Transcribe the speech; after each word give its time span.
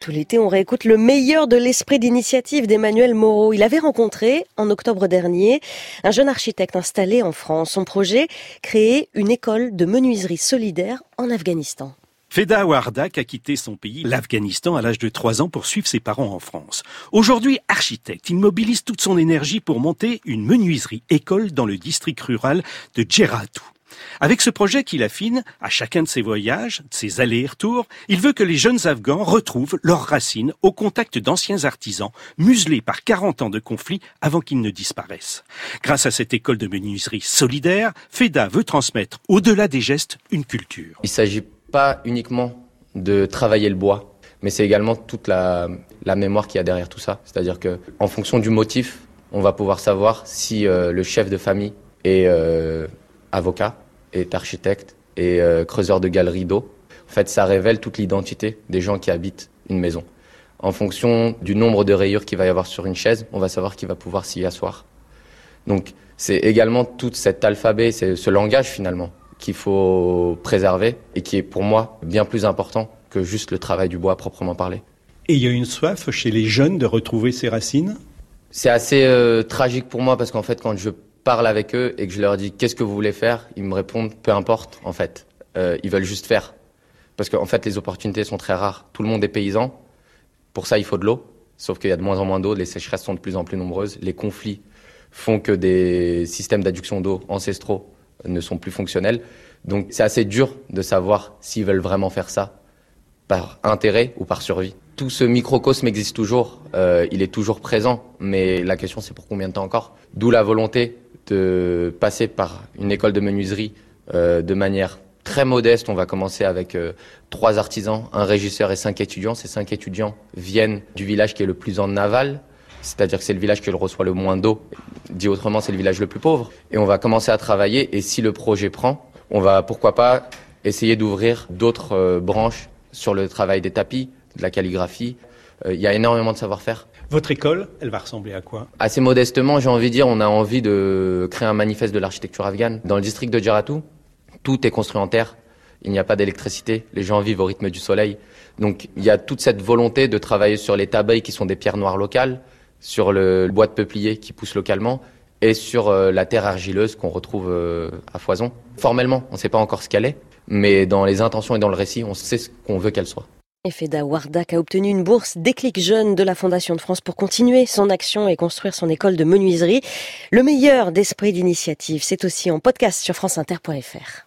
Tout 0.00 0.12
l'été, 0.12 0.38
on 0.38 0.48
réécoute 0.48 0.84
le 0.84 0.96
meilleur 0.96 1.46
de 1.46 1.56
l'esprit 1.56 1.98
d'initiative 1.98 2.66
d'Emmanuel 2.66 3.12
Moreau. 3.12 3.52
Il 3.52 3.62
avait 3.62 3.80
rencontré, 3.80 4.46
en 4.56 4.70
octobre 4.70 5.08
dernier, 5.08 5.60
un 6.04 6.10
jeune 6.10 6.30
architecte 6.30 6.74
installé 6.74 7.22
en 7.22 7.32
France. 7.32 7.72
Son 7.72 7.84
projet, 7.84 8.26
créer 8.62 9.10
une 9.12 9.30
école 9.30 9.76
de 9.76 9.84
menuiserie 9.84 10.38
solidaire 10.38 11.02
en 11.18 11.28
Afghanistan. 11.28 11.94
Feda 12.30 12.64
Wardak 12.64 13.18
a 13.18 13.24
quitté 13.24 13.56
son 13.56 13.76
pays, 13.76 14.02
l'Afghanistan, 14.02 14.74
à 14.74 14.80
l'âge 14.80 14.98
de 14.98 15.10
3 15.10 15.42
ans 15.42 15.50
pour 15.50 15.66
suivre 15.66 15.86
ses 15.86 16.00
parents 16.00 16.32
en 16.32 16.38
France. 16.38 16.82
Aujourd'hui 17.12 17.58
architecte, 17.68 18.30
il 18.30 18.36
mobilise 18.36 18.84
toute 18.84 19.02
son 19.02 19.18
énergie 19.18 19.60
pour 19.60 19.80
monter 19.80 20.22
une 20.24 20.46
menuiserie 20.46 21.02
école 21.10 21.52
dans 21.52 21.66
le 21.66 21.76
district 21.76 22.22
rural 22.22 22.62
de 22.94 23.04
Djeratou. 23.06 23.64
Avec 24.20 24.40
ce 24.40 24.50
projet 24.50 24.84
qu'il 24.84 25.02
affine, 25.02 25.42
à 25.60 25.68
chacun 25.68 26.02
de 26.02 26.08
ses 26.08 26.22
voyages, 26.22 26.80
de 26.80 26.94
ses 26.94 27.20
allers-retours, 27.20 27.86
il 28.08 28.20
veut 28.20 28.32
que 28.32 28.44
les 28.44 28.56
jeunes 28.56 28.86
Afghans 28.86 29.24
retrouvent 29.24 29.78
leurs 29.82 30.02
racines 30.02 30.52
au 30.62 30.72
contact 30.72 31.18
d'anciens 31.18 31.64
artisans, 31.64 32.10
muselés 32.38 32.80
par 32.80 33.04
40 33.04 33.42
ans 33.42 33.50
de 33.50 33.58
conflits 33.58 34.00
avant 34.20 34.40
qu'ils 34.40 34.60
ne 34.60 34.70
disparaissent. 34.70 35.44
Grâce 35.82 36.06
à 36.06 36.10
cette 36.10 36.34
école 36.34 36.58
de 36.58 36.66
menuiserie 36.66 37.20
solidaire, 37.20 37.92
FEDA 38.10 38.48
veut 38.48 38.64
transmettre, 38.64 39.20
au-delà 39.28 39.68
des 39.68 39.80
gestes, 39.80 40.18
une 40.30 40.44
culture. 40.44 40.98
Il 41.02 41.06
ne 41.06 41.12
s'agit 41.12 41.42
pas 41.70 42.00
uniquement 42.04 42.66
de 42.94 43.26
travailler 43.26 43.68
le 43.68 43.74
bois, 43.74 44.18
mais 44.42 44.50
c'est 44.50 44.64
également 44.64 44.96
toute 44.96 45.28
la, 45.28 45.68
mémoire 46.16 46.46
qu'il 46.46 46.58
y 46.58 46.60
a 46.60 46.64
derrière 46.64 46.88
tout 46.88 46.98
ça. 46.98 47.20
C'est-à-dire 47.24 47.58
que, 47.58 47.78
en 47.98 48.08
fonction 48.08 48.38
du 48.38 48.50
motif, 48.50 49.00
on 49.32 49.40
va 49.40 49.52
pouvoir 49.52 49.78
savoir 49.78 50.26
si 50.26 50.66
euh, 50.66 50.92
le 50.92 51.02
chef 51.02 51.30
de 51.30 51.36
famille 51.36 51.72
est 52.04 52.24
euh, 52.26 52.86
avocat, 53.32 53.76
est 54.12 54.34
architecte 54.34 54.96
et 55.16 55.40
euh, 55.40 55.64
creuseur 55.64 56.00
de 56.00 56.08
galeries 56.08 56.44
d'eau. 56.44 56.70
En 57.08 57.12
fait, 57.12 57.28
ça 57.28 57.44
révèle 57.44 57.80
toute 57.80 57.98
l'identité 57.98 58.58
des 58.68 58.80
gens 58.80 58.98
qui 58.98 59.10
habitent 59.10 59.50
une 59.68 59.78
maison. 59.78 60.04
En 60.58 60.72
fonction 60.72 61.34
du 61.42 61.54
nombre 61.54 61.84
de 61.84 61.92
rayures 61.92 62.24
qu'il 62.24 62.38
va 62.38 62.46
y 62.46 62.48
avoir 62.48 62.66
sur 62.66 62.86
une 62.86 62.94
chaise, 62.94 63.26
on 63.32 63.38
va 63.38 63.48
savoir 63.48 63.76
qui 63.76 63.86
va 63.86 63.94
pouvoir 63.94 64.24
s'y 64.24 64.44
asseoir. 64.44 64.84
Donc, 65.66 65.94
c'est 66.16 66.36
également 66.36 66.84
tout 66.84 67.10
cet 67.14 67.44
alphabet, 67.44 67.92
c'est 67.92 68.14
ce 68.14 68.30
langage 68.30 68.68
finalement 68.68 69.10
qu'il 69.38 69.54
faut 69.54 70.38
préserver 70.42 70.96
et 71.14 71.22
qui 71.22 71.38
est 71.38 71.42
pour 71.42 71.62
moi 71.62 71.98
bien 72.02 72.24
plus 72.24 72.44
important 72.44 72.90
que 73.08 73.22
juste 73.22 73.50
le 73.50 73.58
travail 73.58 73.88
du 73.88 73.98
bois 73.98 74.16
proprement 74.16 74.54
parlé. 74.54 74.82
Et 75.28 75.34
il 75.34 75.42
y 75.42 75.46
a 75.46 75.50
une 75.50 75.64
soif 75.64 76.10
chez 76.10 76.30
les 76.30 76.44
jeunes 76.44 76.78
de 76.78 76.86
retrouver 76.86 77.32
ses 77.32 77.48
racines? 77.48 77.96
C'est 78.50 78.68
assez 78.68 79.04
euh, 79.04 79.42
tragique 79.42 79.88
pour 79.88 80.02
moi 80.02 80.16
parce 80.16 80.30
qu'en 80.30 80.42
fait, 80.42 80.60
quand 80.60 80.76
je 80.76 80.90
parle 81.24 81.46
avec 81.46 81.74
eux 81.74 81.94
et 81.98 82.06
que 82.06 82.12
je 82.12 82.20
leur 82.20 82.36
dis 82.36 82.52
qu'est-ce 82.52 82.74
que 82.74 82.84
vous 82.84 82.94
voulez 82.94 83.12
faire, 83.12 83.48
ils 83.56 83.64
me 83.64 83.74
répondent 83.74 84.14
peu 84.14 84.32
importe 84.32 84.80
en 84.84 84.92
fait. 84.92 85.26
Euh, 85.56 85.78
ils 85.82 85.90
veulent 85.90 86.04
juste 86.04 86.26
faire. 86.26 86.54
Parce 87.16 87.28
qu'en 87.28 87.46
fait, 87.46 87.66
les 87.66 87.76
opportunités 87.76 88.24
sont 88.24 88.38
très 88.38 88.54
rares. 88.54 88.86
Tout 88.92 89.02
le 89.02 89.08
monde 89.08 89.22
est 89.22 89.28
paysan. 89.28 89.78
Pour 90.54 90.66
ça, 90.66 90.78
il 90.78 90.84
faut 90.84 90.96
de 90.96 91.04
l'eau. 91.04 91.26
Sauf 91.56 91.78
qu'il 91.78 91.90
y 91.90 91.92
a 91.92 91.96
de 91.96 92.02
moins 92.02 92.18
en 92.18 92.24
moins 92.24 92.40
d'eau. 92.40 92.54
Les 92.54 92.64
sécheresses 92.64 93.02
sont 93.02 93.14
de 93.14 93.20
plus 93.20 93.36
en 93.36 93.44
plus 93.44 93.58
nombreuses. 93.58 93.98
Les 94.00 94.14
conflits 94.14 94.62
font 95.10 95.40
que 95.40 95.52
des 95.52 96.24
systèmes 96.24 96.62
d'adduction 96.62 97.00
d'eau 97.00 97.20
ancestraux 97.28 97.92
ne 98.24 98.40
sont 98.40 98.56
plus 98.56 98.70
fonctionnels. 98.70 99.20
Donc, 99.64 99.88
c'est 99.90 100.02
assez 100.02 100.24
dur 100.24 100.56
de 100.70 100.82
savoir 100.82 101.34
s'ils 101.40 101.64
veulent 101.64 101.80
vraiment 101.80 102.10
faire 102.10 102.30
ça 102.30 102.60
par 103.28 103.60
intérêt 103.62 104.14
ou 104.16 104.24
par 104.24 104.42
survie. 104.42 104.74
Tout 104.96 105.10
ce 105.10 105.24
microcosme 105.24 105.86
existe 105.86 106.16
toujours, 106.16 106.62
euh, 106.74 107.06
il 107.12 107.22
est 107.22 107.32
toujours 107.32 107.60
présent, 107.60 108.02
mais 108.18 108.62
la 108.64 108.76
question 108.76 109.00
c'est 109.00 109.14
pour 109.14 109.28
combien 109.28 109.48
de 109.48 109.52
temps 109.52 109.62
encore? 109.62 109.96
D'où 110.14 110.30
la 110.30 110.42
volonté 110.42 110.98
de 111.30 111.94
passer 112.00 112.28
par 112.28 112.64
une 112.78 112.92
école 112.92 113.12
de 113.12 113.20
menuiserie 113.20 113.72
euh, 114.14 114.42
de 114.42 114.54
manière 114.54 114.98
très 115.24 115.44
modeste. 115.44 115.88
On 115.88 115.94
va 115.94 116.06
commencer 116.06 116.44
avec 116.44 116.74
euh, 116.74 116.92
trois 117.30 117.58
artisans, 117.58 118.04
un 118.12 118.24
régisseur 118.24 118.72
et 118.72 118.76
cinq 118.76 119.00
étudiants. 119.00 119.34
Ces 119.34 119.48
cinq 119.48 119.72
étudiants 119.72 120.16
viennent 120.36 120.82
du 120.96 121.04
village 121.04 121.34
qui 121.34 121.42
est 121.42 121.46
le 121.46 121.54
plus 121.54 121.78
en 121.80 121.96
aval, 121.96 122.40
c'est-à-dire 122.82 123.18
que 123.18 123.24
c'est 123.24 123.32
le 123.32 123.38
village 123.38 123.60
qui 123.60 123.70
reçoit 123.70 124.04
le 124.04 124.12
moins 124.12 124.36
d'eau. 124.36 124.60
Dit 125.10 125.28
autrement, 125.28 125.60
c'est 125.60 125.72
le 125.72 125.78
village 125.78 126.00
le 126.00 126.06
plus 126.06 126.20
pauvre. 126.20 126.50
Et 126.70 126.78
on 126.78 126.84
va 126.84 126.98
commencer 126.98 127.30
à 127.30 127.38
travailler. 127.38 127.96
Et 127.96 128.00
si 128.00 128.22
le 128.22 128.32
projet 128.32 128.70
prend, 128.70 129.10
on 129.30 129.40
va 129.40 129.62
pourquoi 129.62 129.94
pas 129.94 130.28
essayer 130.64 130.96
d'ouvrir 130.96 131.46
d'autres 131.50 131.92
euh, 131.92 132.20
branches 132.20 132.68
sur 132.92 133.14
le 133.14 133.28
travail 133.28 133.60
des 133.60 133.70
tapis, 133.70 134.10
de 134.36 134.42
la 134.42 134.50
calligraphie. 134.50 135.16
Il 135.68 135.80
y 135.80 135.86
a 135.86 135.92
énormément 135.92 136.32
de 136.32 136.38
savoir-faire. 136.38 136.88
Votre 137.10 137.30
école, 137.30 137.68
elle 137.80 137.90
va 137.90 137.98
ressembler 137.98 138.32
à 138.32 138.40
quoi? 138.40 138.68
Assez 138.78 139.00
modestement, 139.00 139.60
j'ai 139.60 139.68
envie 139.68 139.88
de 139.88 139.92
dire, 139.92 140.06
on 140.06 140.20
a 140.20 140.26
envie 140.26 140.62
de 140.62 141.28
créer 141.30 141.48
un 141.48 141.52
manifeste 141.52 141.92
de 141.92 141.98
l'architecture 141.98 142.46
afghane. 142.46 142.80
Dans 142.84 142.96
le 142.96 143.02
district 143.02 143.32
de 143.32 143.38
Djaratou, 143.38 143.82
tout 144.42 144.66
est 144.66 144.70
construit 144.70 145.00
en 145.00 145.08
terre. 145.08 145.36
Il 145.82 145.92
n'y 145.92 145.98
a 145.98 146.04
pas 146.04 146.16
d'électricité. 146.16 146.86
Les 146.94 147.02
gens 147.02 147.20
vivent 147.20 147.40
au 147.40 147.44
rythme 147.44 147.70
du 147.70 147.78
soleil. 147.78 148.16
Donc, 148.58 148.88
il 148.96 149.04
y 149.04 149.10
a 149.10 149.18
toute 149.18 149.40
cette 149.40 149.62
volonté 149.62 150.08
de 150.08 150.18
travailler 150.18 150.56
sur 150.56 150.76
les 150.76 150.86
tabayes 150.86 151.22
qui 151.22 151.32
sont 151.32 151.46
des 151.46 151.56
pierres 151.56 151.76
noires 151.76 151.96
locales, 151.96 152.40
sur 152.80 153.12
le 153.12 153.48
bois 153.52 153.66
de 153.66 153.72
peuplier 153.72 154.18
qui 154.18 154.32
pousse 154.32 154.54
localement 154.54 155.00
et 155.40 155.54
sur 155.54 155.88
euh, 155.88 156.12
la 156.12 156.26
terre 156.26 156.46
argileuse 156.46 156.96
qu'on 156.96 157.08
retrouve 157.08 157.50
euh, 157.50 157.90
à 158.12 158.18
foison. 158.18 158.52
Formellement, 158.76 159.24
on 159.30 159.34
ne 159.34 159.38
sait 159.38 159.48
pas 159.48 159.58
encore 159.58 159.82
ce 159.82 159.88
qu'elle 159.88 160.04
est, 160.04 160.16
mais 160.48 160.86
dans 160.86 161.04
les 161.04 161.22
intentions 161.22 161.56
et 161.56 161.58
dans 161.58 161.68
le 161.68 161.76
récit, 161.76 162.04
on 162.04 162.14
sait 162.14 162.38
ce 162.38 162.50
qu'on 162.66 162.78
veut 162.78 162.90
qu'elle 162.90 163.06
soit. 163.06 163.26
Feda 163.68 164.06
Wardak 164.06 164.54
a 164.54 164.58
obtenu 164.58 164.88
une 164.88 165.04
bourse 165.04 165.36
Déclic 165.36 165.78
Jeune 165.78 166.14
de 166.14 166.22
la 166.22 166.34
Fondation 166.34 166.74
de 166.74 166.80
France 166.80 167.02
pour 167.02 167.14
continuer 167.14 167.66
son 167.66 167.90
action 167.90 168.26
et 168.26 168.34
construire 168.34 168.74
son 168.74 168.88
école 168.88 169.16
de 169.16 169.24
menuiserie. 169.24 169.82
Le 170.30 170.42
meilleur 170.42 170.92
d'esprit 170.92 171.34
d'initiative, 171.34 172.02
c'est 172.02 172.24
aussi 172.24 172.50
en 172.50 172.58
podcast 172.58 173.02
sur 173.02 173.14
franceinter.fr. 173.14 174.18